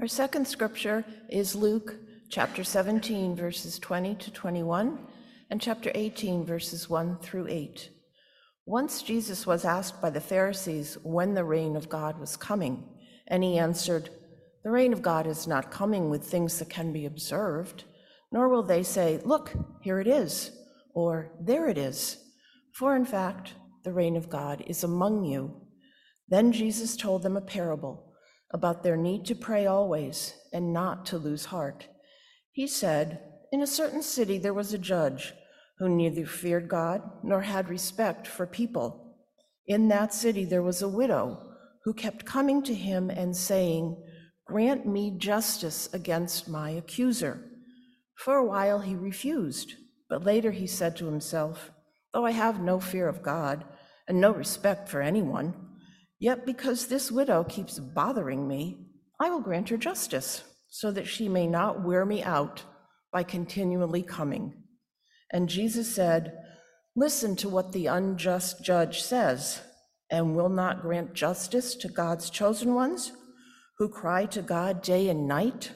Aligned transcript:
Our 0.00 0.06
second 0.06 0.46
scripture 0.46 1.04
is 1.28 1.56
Luke 1.56 1.96
chapter 2.30 2.62
17, 2.62 3.34
verses 3.34 3.80
20 3.80 4.14
to 4.14 4.30
21, 4.30 4.96
and 5.50 5.60
chapter 5.60 5.90
18, 5.92 6.44
verses 6.46 6.88
1 6.88 7.18
through 7.18 7.48
8. 7.48 7.90
Once 8.64 9.02
Jesus 9.02 9.44
was 9.44 9.64
asked 9.64 10.00
by 10.00 10.10
the 10.10 10.20
Pharisees 10.20 10.98
when 11.02 11.34
the 11.34 11.42
reign 11.42 11.74
of 11.74 11.88
God 11.88 12.20
was 12.20 12.36
coming, 12.36 12.84
and 13.26 13.42
he 13.42 13.58
answered, 13.58 14.08
The 14.62 14.70
reign 14.70 14.92
of 14.92 15.02
God 15.02 15.26
is 15.26 15.48
not 15.48 15.72
coming 15.72 16.10
with 16.10 16.22
things 16.22 16.60
that 16.60 16.70
can 16.70 16.92
be 16.92 17.04
observed, 17.04 17.82
nor 18.30 18.48
will 18.48 18.62
they 18.62 18.84
say, 18.84 19.20
Look, 19.24 19.52
here 19.82 19.98
it 19.98 20.06
is, 20.06 20.52
or 20.94 21.32
There 21.40 21.68
it 21.68 21.76
is. 21.76 22.18
For 22.72 22.94
in 22.94 23.04
fact, 23.04 23.54
the 23.82 23.92
reign 23.92 24.14
of 24.14 24.30
God 24.30 24.62
is 24.64 24.84
among 24.84 25.24
you. 25.24 25.60
Then 26.28 26.52
Jesus 26.52 26.96
told 26.96 27.24
them 27.24 27.36
a 27.36 27.40
parable 27.40 28.07
about 28.52 28.82
their 28.82 28.96
need 28.96 29.24
to 29.26 29.34
pray 29.34 29.66
always 29.66 30.34
and 30.52 30.72
not 30.72 31.04
to 31.06 31.18
lose 31.18 31.46
heart. 31.46 31.86
He 32.52 32.66
said, 32.66 33.20
In 33.52 33.62
a 33.62 33.66
certain 33.66 34.02
city 34.02 34.38
there 34.38 34.54
was 34.54 34.72
a 34.72 34.78
judge 34.78 35.34
who 35.78 35.88
neither 35.88 36.26
feared 36.26 36.68
God 36.68 37.02
nor 37.22 37.42
had 37.42 37.68
respect 37.68 38.26
for 38.26 38.46
people. 38.46 39.16
In 39.66 39.88
that 39.88 40.14
city 40.14 40.44
there 40.44 40.62
was 40.62 40.82
a 40.82 40.88
widow 40.88 41.40
who 41.84 41.92
kept 41.94 42.24
coming 42.24 42.62
to 42.62 42.74
him 42.74 43.10
and 43.10 43.36
saying, 43.36 44.02
Grant 44.46 44.86
me 44.86 45.14
justice 45.18 45.88
against 45.92 46.48
my 46.48 46.70
accuser. 46.70 47.44
For 48.16 48.34
a 48.36 48.44
while 48.44 48.80
he 48.80 48.96
refused, 48.96 49.74
but 50.08 50.24
later 50.24 50.50
he 50.50 50.66
said 50.66 50.96
to 50.96 51.06
himself, 51.06 51.70
Though 52.12 52.24
I 52.24 52.30
have 52.30 52.60
no 52.60 52.80
fear 52.80 53.08
of 53.08 53.22
God 53.22 53.64
and 54.08 54.20
no 54.20 54.32
respect 54.32 54.88
for 54.88 55.02
anyone, 55.02 55.54
yet 56.18 56.46
because 56.46 56.86
this 56.86 57.10
widow 57.10 57.44
keeps 57.44 57.78
bothering 57.78 58.46
me, 58.46 58.86
I 59.20 59.30
will 59.30 59.40
grant 59.40 59.68
her 59.70 59.76
justice, 59.76 60.44
so 60.68 60.90
that 60.92 61.08
she 61.08 61.28
may 61.28 61.46
not 61.46 61.84
wear 61.84 62.04
me 62.04 62.22
out 62.22 62.62
by 63.12 63.22
continually 63.22 64.02
coming. 64.02 64.62
And 65.32 65.48
Jesus 65.48 65.92
said, 65.92 66.36
Listen 66.94 67.36
to 67.36 67.48
what 67.48 67.72
the 67.72 67.86
unjust 67.86 68.64
judge 68.64 69.02
says, 69.02 69.60
and 70.10 70.34
will 70.34 70.48
not 70.48 70.82
grant 70.82 71.14
justice 71.14 71.74
to 71.76 71.88
God's 71.88 72.30
chosen 72.30 72.74
ones 72.74 73.12
who 73.78 73.88
cry 73.88 74.26
to 74.26 74.42
God 74.42 74.82
day 74.82 75.08
and 75.08 75.28
night? 75.28 75.70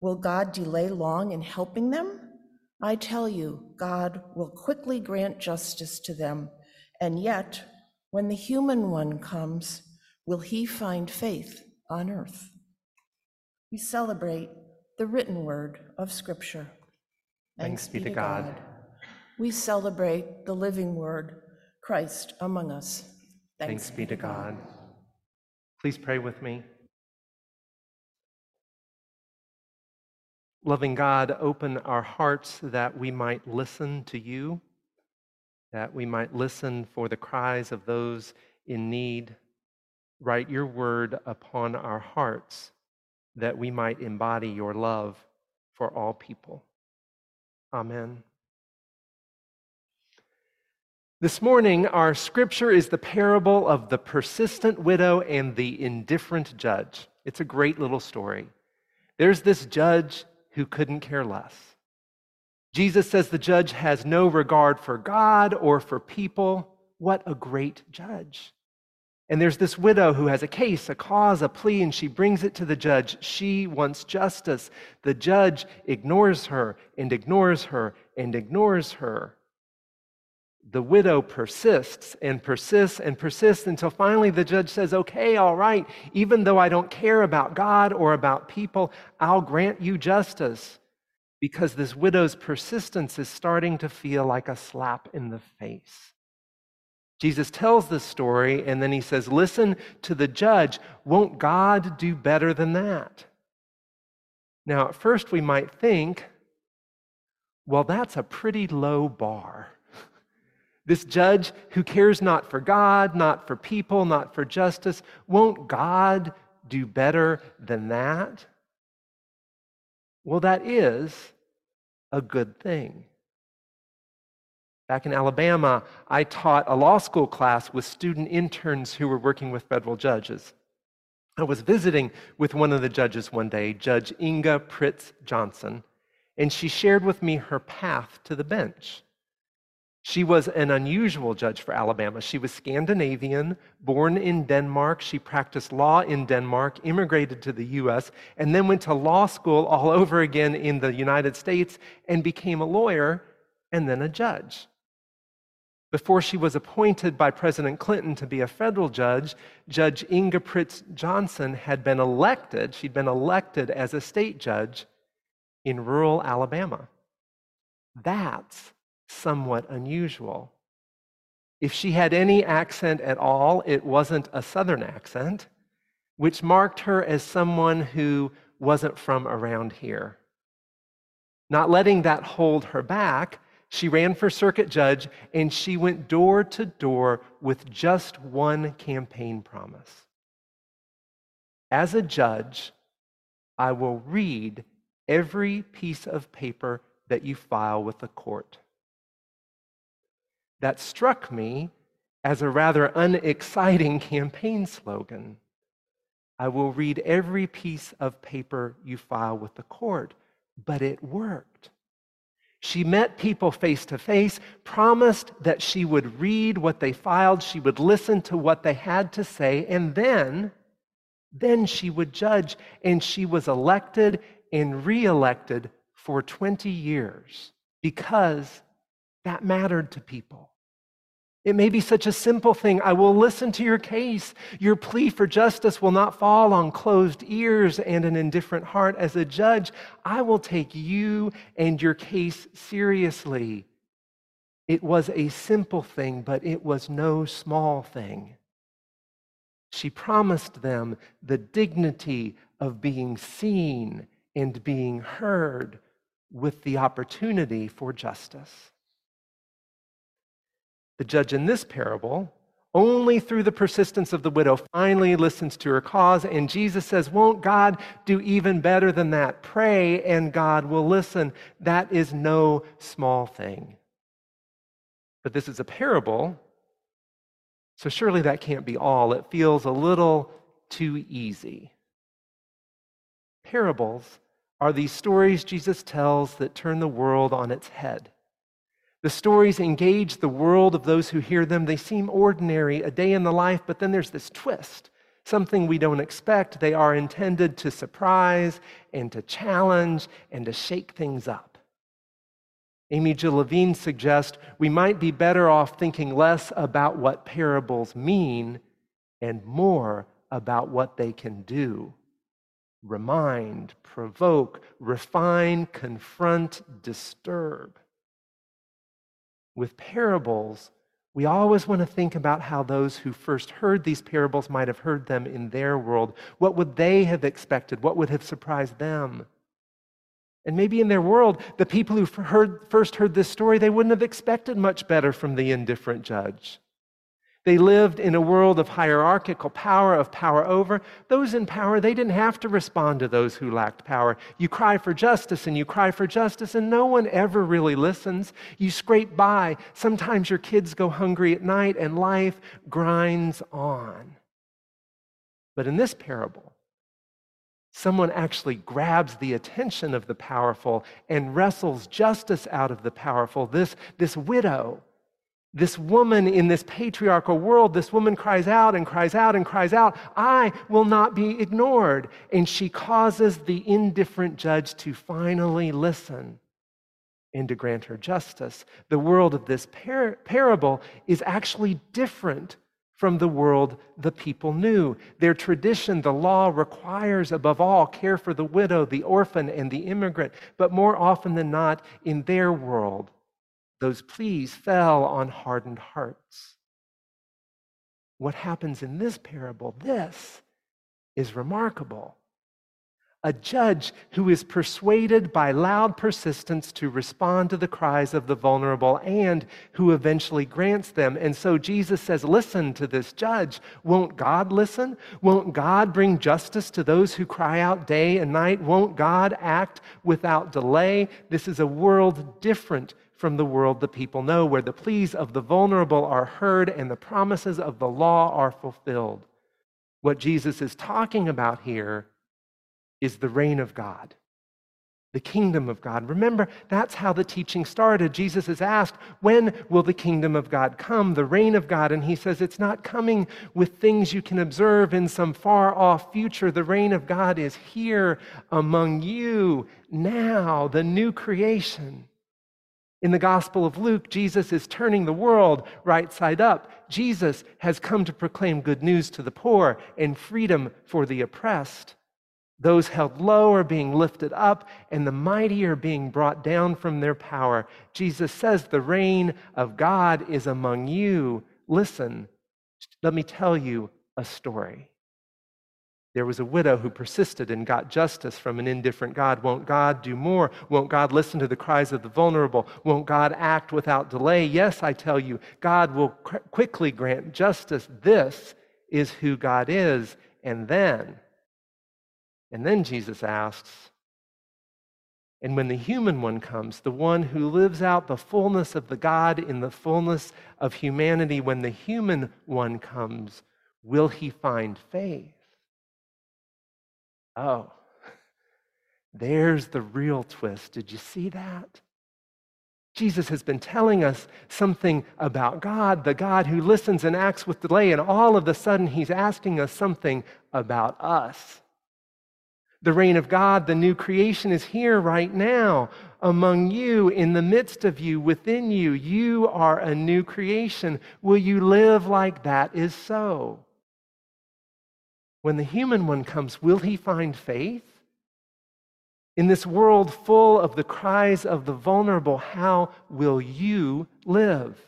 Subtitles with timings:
[0.00, 2.20] Will God delay long in helping them?
[2.82, 6.50] I tell you, God will quickly grant justice to them.
[7.00, 7.62] And yet,
[8.10, 9.82] when the human one comes,
[10.26, 12.50] will he find faith on earth?
[13.70, 14.50] We celebrate
[14.98, 16.70] the written word of Scripture.
[17.58, 18.44] Thanks, be to God.
[18.44, 18.62] God.
[19.38, 21.42] We celebrate the living word,
[21.82, 23.04] Christ among us.
[23.58, 24.56] Thanks, Thanks be to God.
[25.80, 26.62] Please pray with me.
[30.64, 34.60] Loving God, open our hearts that we might listen to you,
[35.72, 38.34] that we might listen for the cries of those
[38.66, 39.34] in need.
[40.20, 42.72] Write your word upon our hearts
[43.36, 45.16] that we might embody your love
[45.74, 46.64] for all people.
[47.72, 48.22] Amen.
[51.20, 57.08] This morning, our scripture is the parable of the persistent widow and the indifferent judge.
[57.24, 58.48] It's a great little story.
[59.18, 61.54] There's this judge who couldn't care less.
[62.72, 66.76] Jesus says the judge has no regard for God or for people.
[66.98, 68.52] What a great judge.
[69.28, 72.42] And there's this widow who has a case, a cause, a plea, and she brings
[72.42, 73.16] it to the judge.
[73.24, 74.70] She wants justice.
[75.02, 79.36] The judge ignores her and ignores her and ignores her
[80.72, 85.86] the widow persists and persists and persists until finally the judge says, Okay, all right,
[86.12, 90.78] even though I don't care about God or about people, I'll grant you justice.
[91.40, 96.12] Because this widow's persistence is starting to feel like a slap in the face.
[97.20, 100.78] Jesus tells this story and then he says, Listen to the judge.
[101.04, 103.26] Won't God do better than that?
[104.66, 106.24] Now, at first we might think,
[107.66, 109.68] well, that's a pretty low bar.
[110.86, 116.32] This judge who cares not for God, not for people, not for justice, won't God
[116.66, 118.46] do better than that?
[120.24, 121.32] Well, that is
[122.12, 123.04] a good thing.
[124.88, 129.50] Back in Alabama, I taught a law school class with student interns who were working
[129.50, 130.52] with federal judges.
[131.36, 135.84] I was visiting with one of the judges one day, Judge Inge Prytz Johnson,
[136.36, 139.02] and she shared with me her path to the bench.
[140.10, 142.20] She was an unusual judge for Alabama.
[142.20, 145.02] She was Scandinavian, born in Denmark.
[145.02, 149.66] She practiced law in Denmark, immigrated to the US, and then went to law school
[149.66, 151.78] all over again in the United States
[152.08, 153.22] and became a lawyer
[153.70, 154.66] and then a judge.
[155.92, 159.36] Before she was appointed by President Clinton to be a federal judge,
[159.68, 164.86] Judge Inge Prytz Johnson had been elected, she'd been elected as a state judge
[165.64, 166.88] in rural Alabama.
[167.94, 168.72] That's
[169.10, 170.52] somewhat unusual.
[171.60, 175.48] If she had any accent at all, it wasn't a Southern accent,
[176.16, 180.18] which marked her as someone who wasn't from around here.
[181.50, 186.44] Not letting that hold her back, she ran for circuit judge and she went door
[186.44, 190.06] to door with just one campaign promise.
[191.70, 192.72] As a judge,
[193.58, 194.64] I will read
[195.08, 198.58] every piece of paper that you file with the court
[200.60, 201.70] that struck me
[202.24, 205.38] as a rather unexciting campaign slogan.
[206.38, 210.14] I will read every piece of paper you file with the court,
[210.64, 211.70] but it worked.
[212.60, 217.60] She met people face to face, promised that she would read what they filed, she
[217.60, 220.52] would listen to what they had to say, and then
[221.32, 224.20] Then she would judge, and she was elected
[224.52, 227.52] and reelected for 20 years
[227.82, 228.62] because
[229.24, 230.49] that mattered to people.
[231.44, 232.82] It may be such a simple thing.
[232.82, 234.34] I will listen to your case.
[234.58, 238.96] Your plea for justice will not fall on closed ears and an indifferent heart.
[238.96, 239.72] As a judge,
[240.04, 243.66] I will take you and your case seriously.
[244.68, 248.36] It was a simple thing, but it was no small thing.
[249.72, 254.06] She promised them the dignity of being seen
[254.36, 255.78] and being heard
[256.30, 258.72] with the opportunity for justice.
[261.00, 262.30] The judge in this parable,
[262.74, 266.26] only through the persistence of the widow, finally listens to her cause.
[266.26, 269.42] And Jesus says, Won't God do even better than that?
[269.42, 271.32] Pray and God will listen.
[271.58, 273.78] That is no small thing.
[275.24, 276.38] But this is a parable,
[277.78, 279.14] so surely that can't be all.
[279.14, 280.30] It feels a little
[280.68, 281.72] too easy.
[283.42, 284.18] Parables
[284.60, 288.10] are these stories Jesus tells that turn the world on its head.
[289.02, 291.64] The stories engage the world of those who hear them.
[291.64, 294.90] They seem ordinary, a day in the life, but then there's this twist,
[295.24, 296.60] something we don't expect.
[296.60, 298.60] They are intended to surprise
[298.92, 301.56] and to challenge and to shake things up.
[302.90, 308.60] Amy Jill suggests we might be better off thinking less about what parables mean
[309.22, 311.94] and more about what they can do
[312.82, 317.78] remind, provoke, refine, confront, disturb
[319.54, 320.70] with parables,
[321.14, 324.78] we always want to think about how those who first heard these parables might have
[324.78, 326.14] heard them in their world.
[326.38, 327.82] What would they have expected?
[327.82, 329.26] What would have surprised them?
[330.46, 333.90] And maybe in their world, the people who heard, first heard this story, they wouldn't
[333.90, 336.60] have expected much better from the indifferent judge.
[337.44, 340.82] They lived in a world of hierarchical power, of power over.
[341.08, 344.18] Those in power, they didn't have to respond to those who lacked power.
[344.36, 348.34] You cry for justice and you cry for justice, and no one ever really listens.
[348.58, 349.56] You scrape by.
[349.72, 352.38] Sometimes your kids go hungry at night, and life
[352.68, 354.16] grinds on.
[355.56, 356.52] But in this parable,
[357.72, 363.46] someone actually grabs the attention of the powerful and wrestles justice out of the powerful.
[363.46, 364.82] This, this widow
[365.52, 369.72] this woman in this patriarchal world, this woman cries out and cries out and cries
[369.72, 372.08] out, I will not be ignored.
[372.32, 376.38] And she causes the indifferent judge to finally listen
[377.34, 378.64] and to grant her justice.
[378.90, 382.56] The world of this par- parable is actually different
[382.96, 384.94] from the world the people knew.
[385.18, 389.78] Their tradition, the law, requires above all care for the widow, the orphan, and the
[389.78, 390.32] immigrant.
[390.58, 393.10] But more often than not, in their world,
[393.80, 396.56] those pleas fell on hardened hearts.
[398.18, 400.42] What happens in this parable, this
[401.16, 402.19] is remarkable.
[403.22, 408.34] A judge who is persuaded by loud persistence to respond to the cries of the
[408.34, 411.18] vulnerable and who eventually grants them.
[411.20, 413.60] And so Jesus says, Listen to this judge.
[413.84, 414.96] Won't God listen?
[415.20, 418.62] Won't God bring justice to those who cry out day and night?
[418.62, 421.06] Won't God act without delay?
[421.28, 425.34] This is a world different from the world the people know, where the pleas of
[425.34, 429.26] the vulnerable are heard and the promises of the law are fulfilled.
[430.00, 432.06] What Jesus is talking about here
[433.00, 434.14] is the reign of God,
[435.12, 436.08] the kingdom of God.
[436.08, 438.12] Remember, that's how the teaching started.
[438.12, 441.92] Jesus is asked, When will the kingdom of God come, the reign of God?
[441.92, 446.12] And he says, It's not coming with things you can observe in some far off
[446.12, 446.50] future.
[446.50, 448.18] The reign of God is here
[448.52, 452.06] among you now, the new creation.
[453.02, 456.70] In the Gospel of Luke, Jesus is turning the world right side up.
[456.90, 461.94] Jesus has come to proclaim good news to the poor and freedom for the oppressed.
[462.60, 467.00] Those held low are being lifted up, and the mighty are being brought down from
[467.00, 467.66] their power.
[467.94, 471.42] Jesus says, The reign of God is among you.
[471.66, 472.28] Listen,
[473.02, 474.90] let me tell you a story.
[476.12, 479.42] There was a widow who persisted and got justice from an indifferent God.
[479.44, 480.50] Won't God do more?
[480.68, 482.66] Won't God listen to the cries of the vulnerable?
[482.82, 484.44] Won't God act without delay?
[484.44, 486.08] Yes, I tell you, God will
[486.50, 487.88] quickly grant justice.
[488.02, 488.54] This
[488.88, 490.16] is who God is.
[490.42, 491.16] And then,
[492.52, 493.90] and then Jesus asks,
[495.42, 498.96] and when the human one comes, the one who lives out the fullness of the
[498.96, 503.42] God in the fullness of humanity, when the human one comes,
[503.82, 505.32] will he find faith?
[507.36, 507.72] Oh,
[509.14, 510.72] there's the real twist.
[510.72, 511.80] Did you see that?
[512.92, 517.60] Jesus has been telling us something about God, the God who listens and acts with
[517.60, 521.59] delay, and all of a sudden he's asking us something about us.
[522.82, 525.90] The reign of God, the new creation, is here right now
[526.22, 528.92] among you, in the midst of you, within you.
[528.92, 531.00] You are a new creation.
[531.20, 533.64] Will you live like that is so?
[535.42, 537.84] When the human one comes, will he find faith?
[539.36, 544.78] In this world full of the cries of the vulnerable, how will you live?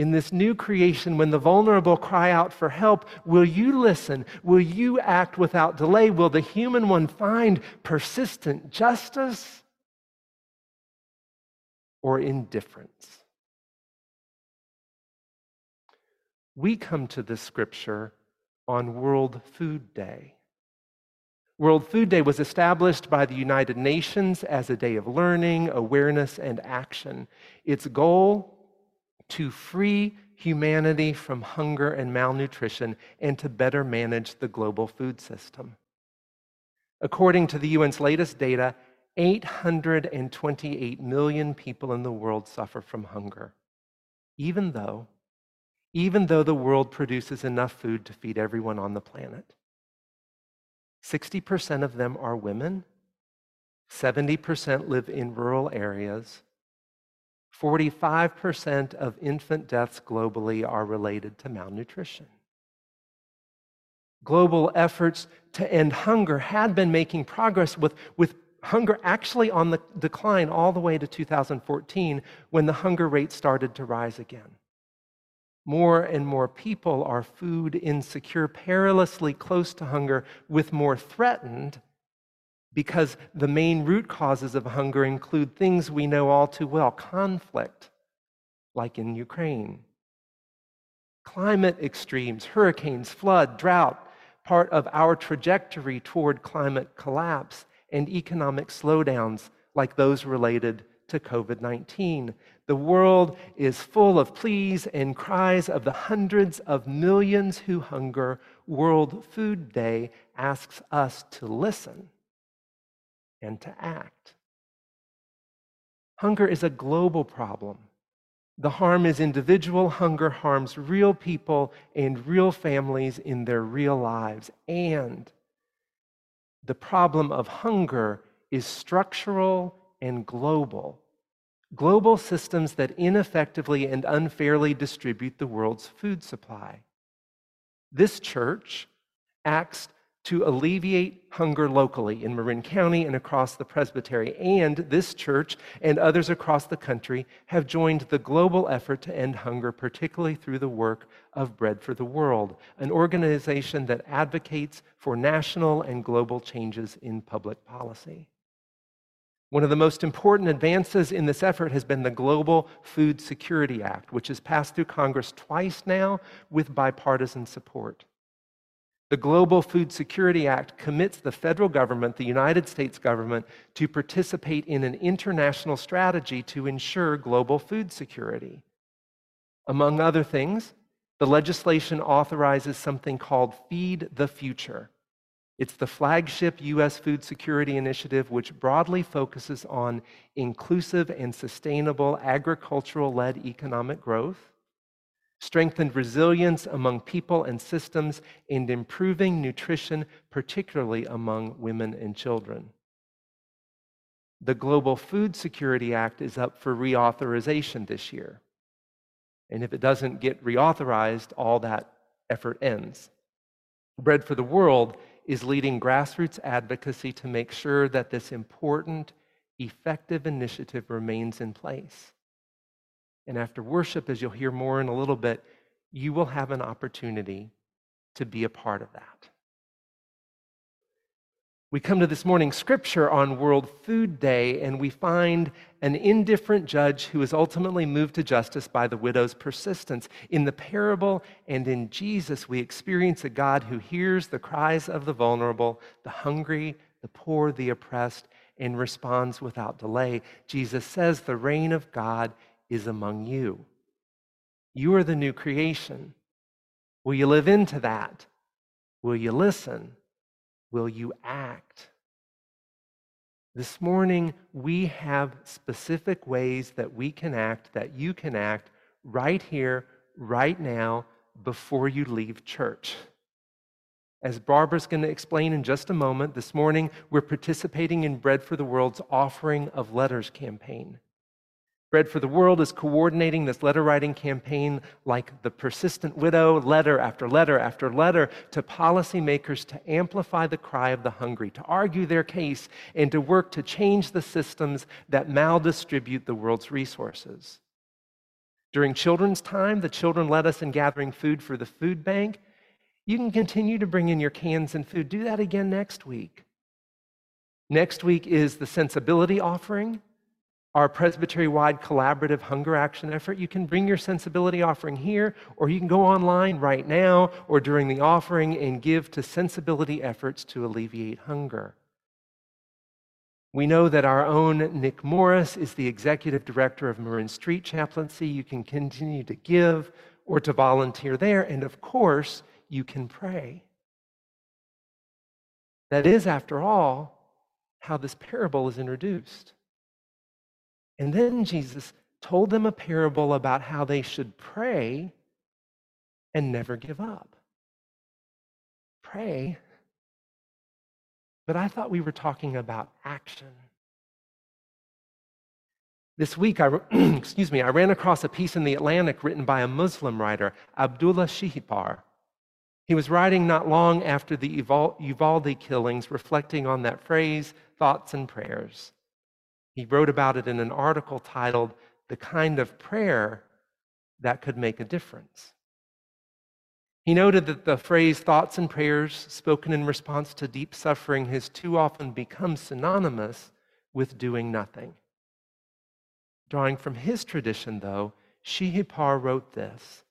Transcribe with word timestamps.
In 0.00 0.12
this 0.12 0.32
new 0.32 0.54
creation, 0.54 1.18
when 1.18 1.30
the 1.30 1.38
vulnerable 1.38 1.98
cry 1.98 2.30
out 2.30 2.54
for 2.54 2.70
help, 2.70 3.04
will 3.26 3.44
you 3.44 3.78
listen? 3.78 4.24
Will 4.42 4.58
you 4.58 4.98
act 4.98 5.36
without 5.36 5.76
delay? 5.76 6.08
Will 6.08 6.30
the 6.30 6.40
human 6.40 6.88
one 6.88 7.06
find 7.06 7.60
persistent 7.82 8.70
justice 8.70 9.62
or 12.00 12.18
indifference? 12.18 13.18
We 16.56 16.76
come 16.78 17.06
to 17.08 17.22
this 17.22 17.42
scripture 17.42 18.14
on 18.66 18.94
World 18.94 19.42
Food 19.52 19.92
Day. 19.92 20.36
World 21.58 21.86
Food 21.86 22.08
Day 22.08 22.22
was 22.22 22.40
established 22.40 23.10
by 23.10 23.26
the 23.26 23.34
United 23.34 23.76
Nations 23.76 24.44
as 24.44 24.70
a 24.70 24.78
day 24.78 24.96
of 24.96 25.06
learning, 25.06 25.68
awareness, 25.68 26.38
and 26.38 26.58
action. 26.60 27.28
Its 27.66 27.86
goal 27.86 28.56
to 29.30 29.50
free 29.50 30.16
humanity 30.34 31.12
from 31.12 31.42
hunger 31.42 31.92
and 31.92 32.12
malnutrition 32.12 32.96
and 33.20 33.38
to 33.38 33.48
better 33.48 33.84
manage 33.84 34.38
the 34.38 34.48
global 34.48 34.86
food 34.86 35.20
system. 35.20 35.76
According 37.00 37.46
to 37.48 37.58
the 37.58 37.74
UN's 37.76 38.00
latest 38.00 38.38
data, 38.38 38.74
828 39.16 41.00
million 41.00 41.54
people 41.54 41.92
in 41.92 42.02
the 42.02 42.12
world 42.12 42.46
suffer 42.46 42.80
from 42.80 43.04
hunger, 43.04 43.54
even 44.38 44.72
though 44.72 45.06
even 45.92 46.26
though 46.26 46.42
the 46.42 46.54
world 46.54 46.90
produces 46.90 47.44
enough 47.44 47.72
food 47.72 48.04
to 48.04 48.12
feed 48.12 48.38
everyone 48.38 48.78
on 48.78 48.94
the 48.94 49.00
planet. 49.00 49.54
60% 51.02 51.82
of 51.82 51.96
them 51.96 52.16
are 52.20 52.36
women, 52.36 52.84
70% 53.90 54.88
live 54.88 55.08
in 55.08 55.34
rural 55.34 55.70
areas, 55.72 56.42
45% 57.58 58.94
of 58.94 59.18
infant 59.20 59.68
deaths 59.68 60.00
globally 60.04 60.66
are 60.66 60.84
related 60.84 61.38
to 61.38 61.48
malnutrition. 61.48 62.26
Global 64.22 64.70
efforts 64.74 65.26
to 65.52 65.72
end 65.72 65.92
hunger 65.92 66.38
had 66.38 66.74
been 66.74 66.92
making 66.92 67.24
progress 67.24 67.78
with, 67.78 67.94
with 68.16 68.34
hunger 68.62 68.98
actually 69.02 69.50
on 69.50 69.70
the 69.70 69.80
decline 69.98 70.48
all 70.48 70.72
the 70.72 70.80
way 70.80 70.98
to 70.98 71.06
2014 71.06 72.22
when 72.50 72.66
the 72.66 72.72
hunger 72.72 73.08
rate 73.08 73.32
started 73.32 73.74
to 73.74 73.84
rise 73.84 74.18
again. 74.18 74.56
More 75.64 76.02
and 76.02 76.26
more 76.26 76.48
people 76.48 77.04
are 77.04 77.22
food 77.22 77.74
insecure, 77.74 78.48
perilously 78.48 79.34
close 79.34 79.74
to 79.74 79.86
hunger, 79.86 80.24
with 80.48 80.72
more 80.72 80.96
threatened 80.96 81.80
because 82.72 83.16
the 83.34 83.48
main 83.48 83.84
root 83.84 84.08
causes 84.08 84.54
of 84.54 84.64
hunger 84.64 85.04
include 85.04 85.56
things 85.56 85.90
we 85.90 86.06
know 86.06 86.28
all 86.28 86.46
too 86.46 86.66
well 86.66 86.90
conflict, 86.90 87.90
like 88.74 88.98
in 88.98 89.14
Ukraine, 89.14 89.80
climate 91.24 91.76
extremes, 91.82 92.44
hurricanes, 92.44 93.10
flood, 93.10 93.58
drought, 93.58 94.06
part 94.44 94.70
of 94.70 94.88
our 94.92 95.16
trajectory 95.16 96.00
toward 96.00 96.42
climate 96.42 96.94
collapse, 96.96 97.66
and 97.92 98.08
economic 98.08 98.68
slowdowns 98.68 99.50
like 99.74 99.96
those 99.96 100.24
related 100.24 100.84
to 101.08 101.18
COVID 101.18 101.60
19. 101.60 102.32
The 102.66 102.76
world 102.76 103.36
is 103.56 103.82
full 103.82 104.20
of 104.20 104.32
pleas 104.32 104.86
and 104.88 105.16
cries 105.16 105.68
of 105.68 105.82
the 105.84 105.92
hundreds 105.92 106.60
of 106.60 106.86
millions 106.86 107.58
who 107.58 107.80
hunger. 107.80 108.40
World 108.68 109.24
Food 109.24 109.72
Day 109.72 110.12
asks 110.36 110.80
us 110.92 111.24
to 111.32 111.46
listen 111.46 112.08
and 113.42 113.60
to 113.60 113.74
act. 113.80 114.34
Hunger 116.16 116.46
is 116.46 116.62
a 116.62 116.70
global 116.70 117.24
problem. 117.24 117.78
The 118.58 118.70
harm 118.70 119.06
is 119.06 119.20
individual. 119.20 119.88
Hunger 119.88 120.28
harms 120.28 120.76
real 120.76 121.14
people 121.14 121.72
and 121.96 122.26
real 122.26 122.52
families 122.52 123.18
in 123.18 123.46
their 123.46 123.62
real 123.62 123.96
lives. 123.96 124.50
And 124.68 125.32
the 126.62 126.74
problem 126.74 127.32
of 127.32 127.48
hunger 127.48 128.22
is 128.50 128.66
structural 128.66 129.74
and 130.02 130.26
global. 130.26 131.00
Global 131.74 132.18
systems 132.18 132.74
that 132.74 132.90
ineffectively 132.98 133.86
and 133.86 134.04
unfairly 134.04 134.74
distribute 134.74 135.38
the 135.38 135.46
world's 135.46 135.86
food 135.86 136.22
supply. 136.22 136.80
This 137.90 138.20
church 138.20 138.88
acts 139.44 139.88
to 140.24 140.44
alleviate 140.44 141.24
hunger 141.30 141.68
locally 141.68 142.24
in 142.24 142.36
Marin 142.36 142.62
County 142.62 143.04
and 143.04 143.16
across 143.16 143.56
the 143.56 143.64
presbytery. 143.64 144.36
And 144.36 144.76
this 144.76 145.14
church 145.14 145.56
and 145.80 145.98
others 145.98 146.28
across 146.28 146.66
the 146.66 146.76
country 146.76 147.26
have 147.46 147.66
joined 147.66 148.02
the 148.02 148.18
global 148.18 148.68
effort 148.68 149.00
to 149.02 149.16
end 149.16 149.36
hunger, 149.36 149.72
particularly 149.72 150.34
through 150.34 150.58
the 150.58 150.68
work 150.68 151.08
of 151.32 151.56
Bread 151.56 151.80
for 151.80 151.94
the 151.94 152.04
World, 152.04 152.56
an 152.78 152.90
organization 152.90 153.86
that 153.86 154.04
advocates 154.06 154.82
for 154.98 155.16
national 155.16 155.82
and 155.82 156.04
global 156.04 156.40
changes 156.40 156.98
in 157.00 157.22
public 157.22 157.64
policy. 157.64 158.28
One 159.50 159.64
of 159.64 159.70
the 159.70 159.76
most 159.76 160.04
important 160.04 160.48
advances 160.48 161.10
in 161.10 161.26
this 161.26 161.42
effort 161.42 161.72
has 161.72 161.82
been 161.82 162.04
the 162.04 162.10
Global 162.10 162.68
Food 162.82 163.20
Security 163.20 163.82
Act, 163.82 164.12
which 164.12 164.28
has 164.28 164.38
passed 164.38 164.76
through 164.76 164.84
Congress 164.84 165.32
twice 165.34 165.82
now 165.86 166.20
with 166.50 166.72
bipartisan 166.72 167.46
support. 167.46 168.04
The 169.10 169.16
Global 169.16 169.60
Food 169.60 169.90
Security 169.90 170.46
Act 170.46 170.78
commits 170.78 171.18
the 171.18 171.32
federal 171.32 171.68
government, 171.68 172.16
the 172.16 172.24
United 172.24 172.68
States 172.68 172.96
government, 172.96 173.44
to 173.74 173.88
participate 173.88 174.64
in 174.66 174.84
an 174.84 174.94
international 174.94 175.76
strategy 175.76 176.44
to 176.44 176.68
ensure 176.68 177.16
global 177.16 177.58
food 177.58 177.90
security. 177.90 178.62
Among 179.66 180.00
other 180.00 180.22
things, 180.22 180.74
the 181.18 181.26
legislation 181.26 182.00
authorizes 182.00 182.76
something 182.76 183.18
called 183.18 183.54
Feed 183.68 184.08
the 184.14 184.28
Future. 184.28 184.90
It's 185.58 185.74
the 185.74 185.88
flagship 185.88 186.62
U.S. 186.62 186.96
food 186.98 187.24
security 187.24 187.76
initiative, 187.76 188.30
which 188.30 188.58
broadly 188.58 189.02
focuses 189.02 189.64
on 189.64 190.02
inclusive 190.36 191.10
and 191.10 191.34
sustainable 191.34 192.16
agricultural 192.22 193.12
led 193.12 193.44
economic 193.44 194.00
growth 194.00 194.50
strengthened 195.40 195.96
resilience 195.96 196.66
among 196.66 197.00
people 197.00 197.44
and 197.44 197.60
systems, 197.60 198.20
and 198.50 198.70
improving 198.70 199.40
nutrition, 199.40 200.04
particularly 200.30 201.06
among 201.06 201.58
women 201.58 201.94
and 201.94 202.14
children. 202.14 202.70
The 204.42 204.54
Global 204.54 204.96
Food 204.96 205.34
Security 205.34 205.94
Act 205.94 206.20
is 206.20 206.38
up 206.38 206.58
for 206.58 206.76
reauthorization 206.76 207.86
this 207.86 208.12
year. 208.12 208.42
And 209.48 209.64
if 209.64 209.72
it 209.72 209.80
doesn't 209.80 210.20
get 210.20 210.44
reauthorized, 210.44 211.32
all 211.36 211.58
that 211.60 211.90
effort 212.28 212.58
ends. 212.62 213.10
Bread 213.98 214.22
for 214.22 214.34
the 214.34 214.42
World 214.42 214.98
is 215.24 215.42
leading 215.42 215.80
grassroots 215.80 216.38
advocacy 216.44 217.12
to 217.14 217.26
make 217.26 217.50
sure 217.50 217.88
that 217.88 218.10
this 218.10 218.30
important, 218.30 219.12
effective 219.58 220.26
initiative 220.26 220.84
remains 220.88 221.40
in 221.40 221.52
place. 221.52 222.12
And 223.26 223.38
after 223.38 223.62
worship, 223.62 224.10
as 224.10 224.20
you'll 224.20 224.30
hear 224.30 224.50
more 224.50 224.80
in 224.80 224.88
a 224.88 224.94
little 224.94 225.16
bit, 225.16 225.44
you 225.92 226.12
will 226.12 226.26
have 226.26 226.50
an 226.50 226.62
opportunity 226.62 227.50
to 228.14 228.26
be 228.26 228.44
a 228.44 228.48
part 228.48 228.82
of 228.82 228.92
that. 228.92 229.30
We 231.72 231.78
come 231.78 232.00
to 232.00 232.06
this 232.08 232.24
morning's 232.24 232.56
scripture 232.56 233.08
on 233.08 233.38
World 233.38 233.70
Food 233.84 234.18
Day, 234.18 234.60
and 234.60 234.80
we 234.80 234.90
find 234.90 235.52
an 235.82 235.94
indifferent 235.94 236.66
judge 236.66 237.06
who 237.06 237.22
is 237.22 237.32
ultimately 237.32 237.86
moved 237.86 238.16
to 238.16 238.24
justice 238.24 238.66
by 238.66 238.88
the 238.88 238.96
widow's 238.96 239.34
persistence. 239.34 240.08
In 240.30 240.44
the 240.44 240.50
parable 240.50 241.22
and 241.46 241.68
in 241.68 241.88
Jesus, 241.88 242.48
we 242.48 242.58
experience 242.58 243.24
a 243.24 243.30
God 243.30 243.62
who 243.62 243.78
hears 243.78 244.26
the 244.26 244.40
cries 244.40 244.88
of 244.88 245.04
the 245.04 245.12
vulnerable, 245.12 245.80
the 246.02 246.10
hungry, 246.10 246.74
the 247.02 247.08
poor, 247.08 247.52
the 247.52 247.68
oppressed, 247.68 248.26
and 248.58 248.76
responds 248.76 249.40
without 249.40 249.78
delay. 249.78 250.22
Jesus 250.48 250.84
says 250.84 251.20
the 251.20 251.36
reign 251.36 251.70
of 251.70 251.92
God 251.92 252.32
is 252.70 252.86
among 252.86 253.26
you. 253.26 253.66
You 254.72 254.94
are 254.94 255.04
the 255.04 255.16
new 255.16 255.32
creation. 255.32 256.14
Will 257.04 257.14
you 257.14 257.26
live 257.26 257.48
into 257.48 257.80
that? 257.80 258.26
Will 259.02 259.16
you 259.16 259.32
listen? 259.32 259.96
Will 260.70 260.88
you 260.88 261.12
act? 261.24 261.88
This 263.54 263.80
morning, 263.80 264.32
we 264.52 264.86
have 264.86 265.34
specific 265.42 266.26
ways 266.26 266.72
that 266.76 266.94
we 266.94 267.10
can 267.10 267.34
act, 267.34 267.72
that 267.72 267.96
you 267.96 268.14
can 268.14 268.36
act 268.36 268.70
right 269.02 269.42
here, 269.42 269.86
right 270.16 270.58
now, 270.60 271.04
before 271.42 271.88
you 271.88 272.04
leave 272.04 272.44
church. 272.44 272.94
As 274.22 274.38
Barbara's 274.38 274.86
going 274.86 275.02
to 275.02 275.08
explain 275.08 275.52
in 275.52 275.62
just 275.62 275.90
a 275.90 275.94
moment, 275.94 276.34
this 276.34 276.54
morning 276.54 276.90
we're 277.08 277.22
participating 277.22 278.04
in 278.04 278.18
Bread 278.18 278.42
for 278.42 278.54
the 278.54 278.64
World's 278.64 279.00
Offering 279.10 279.68
of 279.70 279.94
Letters 279.94 280.30
campaign. 280.30 281.00
Bread 281.90 282.08
for 282.08 282.20
the 282.20 282.28
World 282.28 282.60
is 282.60 282.70
coordinating 282.70 283.44
this 283.44 283.64
letter 283.64 283.82
writing 283.82 284.14
campaign 284.14 284.80
like 285.04 285.42
the 285.42 285.50
persistent 285.50 286.16
widow, 286.16 286.60
letter 286.60 287.00
after 287.00 287.28
letter 287.28 287.58
after 287.58 287.92
letter, 287.92 288.30
to 288.52 288.62
policymakers 288.62 289.64
to 289.66 289.90
amplify 289.90 290.46
the 290.46 290.56
cry 290.56 290.90
of 290.90 291.02
the 291.02 291.10
hungry, 291.10 291.50
to 291.50 291.62
argue 291.62 292.06
their 292.06 292.22
case, 292.22 292.68
and 292.94 293.10
to 293.10 293.20
work 293.20 293.50
to 293.50 293.62
change 293.62 294.12
the 294.12 294.22
systems 294.22 294.86
that 295.08 295.28
maldistribute 295.28 296.26
the 296.26 296.34
world's 296.34 296.70
resources. 296.70 297.58
During 298.72 298.94
children's 298.94 299.40
time, 299.40 299.80
the 299.80 299.88
children 299.88 300.28
led 300.28 300.46
us 300.46 300.62
in 300.62 300.70
gathering 300.70 301.10
food 301.10 301.42
for 301.42 301.56
the 301.56 301.66
food 301.66 302.04
bank. 302.04 302.38
You 303.04 303.16
can 303.16 303.32
continue 303.32 303.78
to 303.78 303.86
bring 303.88 304.10
in 304.10 304.20
your 304.20 304.30
cans 304.30 304.76
and 304.76 304.86
food. 304.86 305.08
Do 305.08 305.24
that 305.24 305.40
again 305.40 305.70
next 305.70 306.06
week. 306.06 306.44
Next 307.68 308.04
week 308.04 308.28
is 308.28 308.56
the 308.56 308.66
sensibility 308.66 309.40
offering, 309.40 310.02
our 310.74 310.88
presbytery 310.88 311.48
wide 311.48 311.80
collaborative 311.80 312.40
hunger 312.40 312.76
action 312.76 313.12
effort. 313.12 313.38
You 313.38 313.48
can 313.48 313.66
bring 313.66 313.88
your 313.88 313.96
sensibility 313.96 314.62
offering 314.62 314.96
here, 314.96 315.34
or 315.56 315.68
you 315.68 315.78
can 315.78 315.88
go 315.88 316.02
online 316.02 316.58
right 316.58 316.86
now 316.86 317.30
or 317.48 317.60
during 317.60 317.88
the 317.88 318.00
offering 318.00 318.56
and 318.56 318.80
give 318.80 319.10
to 319.12 319.22
sensibility 319.22 320.02
efforts 320.02 320.44
to 320.44 320.64
alleviate 320.64 321.18
hunger. 321.20 321.74
We 323.52 323.66
know 323.66 323.88
that 323.88 324.04
our 324.04 324.24
own 324.24 324.80
Nick 324.80 325.02
Morris 325.02 325.56
is 325.56 325.74
the 325.74 325.88
executive 325.88 326.44
director 326.44 326.88
of 326.88 327.00
Marin 327.00 327.26
Street 327.26 327.64
Chaplaincy. 327.64 328.28
You 328.28 328.44
can 328.44 328.62
continue 328.62 329.24
to 329.24 329.34
give 329.34 329.90
or 330.24 330.38
to 330.38 330.52
volunteer 330.52 331.16
there. 331.16 331.42
And 331.42 331.64
of 331.64 331.80
course, 331.80 332.44
you 332.68 332.84
can 332.84 333.08
pray. 333.08 333.64
That 335.90 336.06
is, 336.06 336.28
after 336.28 336.60
all, 336.60 337.18
how 337.80 337.96
this 337.96 338.14
parable 338.14 338.68
is 338.68 338.78
introduced. 338.78 339.52
And 341.00 341.14
then 341.14 341.46
Jesus 341.46 341.94
told 342.20 342.50
them 342.50 342.66
a 342.66 342.72
parable 342.72 343.32
about 343.32 343.62
how 343.62 343.86
they 343.86 344.02
should 344.02 344.36
pray 344.36 345.14
and 346.34 346.52
never 346.52 346.76
give 346.76 347.00
up. 347.00 347.34
Pray, 349.02 349.58
but 351.46 351.56
I 351.56 351.68
thought 351.68 351.90
we 351.90 352.02
were 352.02 352.12
talking 352.12 352.54
about 352.54 352.92
action. 353.04 353.48
This 356.18 356.36
week, 356.36 356.60
I, 356.60 356.68
excuse 356.92 357.50
me, 357.50 357.62
I 357.62 357.70
ran 357.70 357.90
across 357.90 358.22
a 358.22 358.28
piece 358.28 358.54
in 358.54 358.64
the 358.64 358.74
Atlantic 358.74 359.24
written 359.24 359.46
by 359.46 359.62
a 359.62 359.66
Muslim 359.66 360.20
writer, 360.20 360.52
Abdullah 360.76 361.26
Shihipar. 361.26 362.00
He 362.86 362.94
was 362.94 363.08
writing 363.08 363.46
not 363.46 363.66
long 363.66 364.04
after 364.04 364.36
the 364.36 364.48
Uvalde 365.00 365.58
killings, 365.60 366.10
reflecting 366.10 366.66
on 366.66 366.82
that 366.82 367.02
phrase, 367.02 367.54
thoughts 367.78 368.12
and 368.12 368.28
prayers. 368.28 368.92
He 369.74 369.84
wrote 369.84 370.08
about 370.08 370.36
it 370.36 370.48
in 370.48 370.60
an 370.60 370.72
article 370.72 371.18
titled, 371.18 371.74
The 372.08 372.16
Kind 372.16 372.58
of 372.58 372.78
Prayer 372.78 373.44
That 374.20 374.42
Could 374.42 374.56
Make 374.56 374.80
a 374.80 374.84
Difference. 374.84 375.52
He 377.04 377.14
noted 377.14 377.46
that 377.46 377.64
the 377.64 377.76
phrase 377.76 378.20
thoughts 378.20 378.58
and 378.58 378.68
prayers 378.68 379.26
spoken 379.28 379.72
in 379.72 379.86
response 379.86 380.34
to 380.34 380.48
deep 380.48 380.74
suffering 380.74 381.26
has 381.26 381.48
too 381.48 381.78
often 381.78 382.10
become 382.12 382.56
synonymous 382.56 383.52
with 383.92 384.18
doing 384.18 384.52
nothing. 384.52 384.94
Drawing 386.48 386.76
from 386.76 386.94
his 386.94 387.24
tradition, 387.24 387.80
though, 387.80 388.12
Shihipar 388.44 389.22
wrote 389.22 389.52
this 389.52 390.04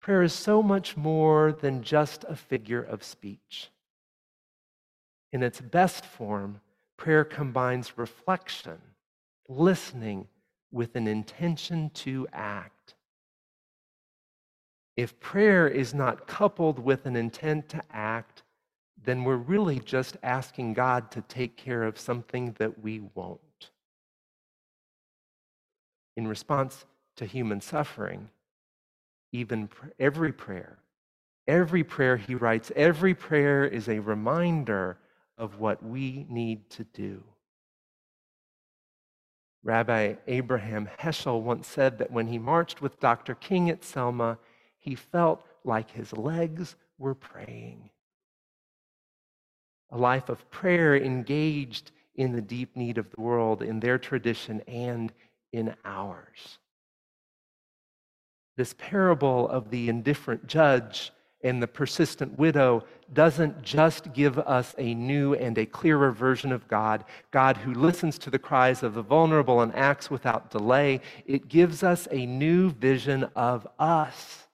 Prayer 0.00 0.22
is 0.22 0.34
so 0.34 0.62
much 0.62 0.96
more 0.96 1.50
than 1.50 1.82
just 1.82 2.24
a 2.28 2.36
figure 2.36 2.82
of 2.82 3.02
speech. 3.02 3.70
In 5.32 5.42
its 5.42 5.60
best 5.60 6.04
form, 6.04 6.60
prayer 6.96 7.24
combines 7.24 7.98
reflection, 7.98 8.78
listening, 9.48 10.28
with 10.70 10.96
an 10.96 11.06
intention 11.06 11.90
to 11.90 12.26
act. 12.32 12.94
If 14.96 15.18
prayer 15.20 15.68
is 15.68 15.94
not 15.94 16.26
coupled 16.26 16.78
with 16.78 17.06
an 17.06 17.16
intent 17.16 17.68
to 17.70 17.82
act, 17.92 18.42
then 19.02 19.24
we're 19.24 19.36
really 19.36 19.78
just 19.78 20.16
asking 20.22 20.74
God 20.74 21.10
to 21.12 21.20
take 21.22 21.56
care 21.56 21.82
of 21.82 21.98
something 21.98 22.56
that 22.58 22.82
we 22.82 23.00
won't. 23.14 23.70
In 26.16 26.26
response 26.26 26.86
to 27.16 27.26
human 27.26 27.60
suffering, 27.60 28.30
even 29.32 29.68
every 29.98 30.32
prayer. 30.32 30.78
Every 31.46 31.84
prayer 31.84 32.16
he 32.16 32.34
writes, 32.34 32.72
every 32.74 33.14
prayer 33.14 33.64
is 33.64 33.88
a 33.88 33.98
reminder 33.98 34.96
of 35.36 35.58
what 35.58 35.82
we 35.82 36.26
need 36.28 36.70
to 36.70 36.84
do. 36.84 37.22
Rabbi 39.62 40.16
Abraham 40.26 40.88
Heschel 41.00 41.40
once 41.40 41.66
said 41.66 41.98
that 41.98 42.10
when 42.10 42.26
he 42.26 42.38
marched 42.38 42.82
with 42.82 43.00
Dr. 43.00 43.34
King 43.34 43.70
at 43.70 43.82
Selma, 43.82 44.38
he 44.78 44.94
felt 44.94 45.44
like 45.64 45.90
his 45.90 46.12
legs 46.12 46.76
were 46.98 47.14
praying. 47.14 47.88
A 49.90 49.96
life 49.96 50.28
of 50.28 50.50
prayer 50.50 50.94
engaged 50.94 51.92
in 52.14 52.32
the 52.32 52.42
deep 52.42 52.76
need 52.76 52.98
of 52.98 53.10
the 53.10 53.20
world, 53.20 53.62
in 53.62 53.80
their 53.80 53.98
tradition 53.98 54.60
and 54.68 55.12
in 55.52 55.74
ours. 55.84 56.58
This 58.56 58.74
parable 58.76 59.48
of 59.48 59.70
the 59.70 59.88
indifferent 59.88 60.46
judge 60.46 61.10
and 61.44 61.62
the 61.62 61.68
persistent 61.68 62.38
widow 62.38 62.82
doesn't 63.12 63.62
just 63.62 64.12
give 64.14 64.38
us 64.38 64.74
a 64.78 64.94
new 64.94 65.34
and 65.34 65.56
a 65.58 65.66
clearer 65.66 66.10
version 66.10 66.50
of 66.50 66.66
God, 66.66 67.04
God 67.30 67.58
who 67.58 67.74
listens 67.74 68.18
to 68.18 68.30
the 68.30 68.38
cries 68.38 68.82
of 68.82 68.94
the 68.94 69.02
vulnerable 69.02 69.60
and 69.60 69.74
acts 69.74 70.10
without 70.10 70.50
delay. 70.50 71.00
It 71.26 71.46
gives 71.48 71.82
us 71.82 72.08
a 72.10 72.24
new 72.26 72.70
vision 72.70 73.24
of 73.36 73.68
us. 73.78 74.48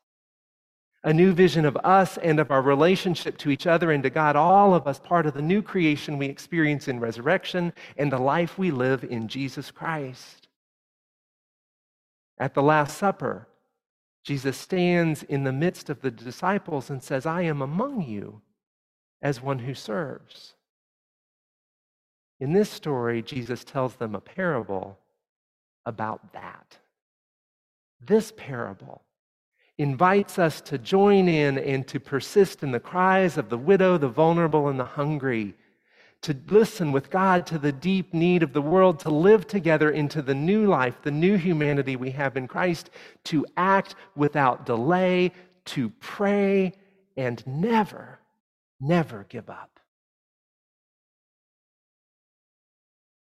A 1.04 1.14
new 1.14 1.32
vision 1.32 1.64
of 1.64 1.78
us 1.78 2.18
and 2.18 2.38
of 2.40 2.50
our 2.50 2.60
relationship 2.60 3.38
to 3.38 3.50
each 3.50 3.66
other 3.66 3.90
and 3.90 4.02
to 4.02 4.10
God, 4.10 4.36
all 4.36 4.74
of 4.74 4.86
us 4.86 4.98
part 4.98 5.24
of 5.24 5.32
the 5.32 5.40
new 5.40 5.62
creation 5.62 6.18
we 6.18 6.26
experience 6.26 6.88
in 6.88 7.00
resurrection 7.00 7.72
and 7.96 8.12
the 8.12 8.18
life 8.18 8.58
we 8.58 8.70
live 8.70 9.04
in 9.04 9.28
Jesus 9.28 9.70
Christ. 9.70 10.48
At 12.36 12.52
the 12.52 12.62
Last 12.62 12.98
Supper, 12.98 13.46
Jesus 14.22 14.56
stands 14.56 15.22
in 15.22 15.44
the 15.44 15.52
midst 15.52 15.88
of 15.88 16.02
the 16.02 16.10
disciples 16.10 16.90
and 16.90 17.02
says, 17.02 17.26
I 17.26 17.42
am 17.42 17.62
among 17.62 18.02
you 18.02 18.42
as 19.22 19.40
one 19.40 19.60
who 19.60 19.74
serves. 19.74 20.54
In 22.38 22.52
this 22.52 22.70
story, 22.70 23.22
Jesus 23.22 23.64
tells 23.64 23.96
them 23.96 24.14
a 24.14 24.20
parable 24.20 24.98
about 25.86 26.32
that. 26.32 26.78
This 28.00 28.32
parable 28.36 29.02
invites 29.78 30.38
us 30.38 30.60
to 30.62 30.78
join 30.78 31.28
in 31.28 31.58
and 31.58 31.86
to 31.88 32.00
persist 32.00 32.62
in 32.62 32.70
the 32.70 32.80
cries 32.80 33.38
of 33.38 33.48
the 33.48 33.58
widow, 33.58 33.96
the 33.96 34.08
vulnerable, 34.08 34.68
and 34.68 34.78
the 34.78 34.84
hungry 34.84 35.54
to 36.22 36.36
listen 36.48 36.92
with 36.92 37.10
God 37.10 37.46
to 37.46 37.58
the 37.58 37.72
deep 37.72 38.12
need 38.12 38.42
of 38.42 38.52
the 38.52 38.60
world, 38.60 38.98
to 39.00 39.10
live 39.10 39.46
together 39.46 39.90
into 39.90 40.20
the 40.20 40.34
new 40.34 40.66
life, 40.66 40.96
the 41.02 41.10
new 41.10 41.36
humanity 41.36 41.96
we 41.96 42.10
have 42.10 42.36
in 42.36 42.46
Christ, 42.46 42.90
to 43.24 43.46
act 43.56 43.94
without 44.16 44.66
delay, 44.66 45.32
to 45.66 45.90
pray, 46.00 46.72
and 47.16 47.46
never, 47.46 48.20
never 48.80 49.24
give 49.28 49.48
up. 49.48 49.69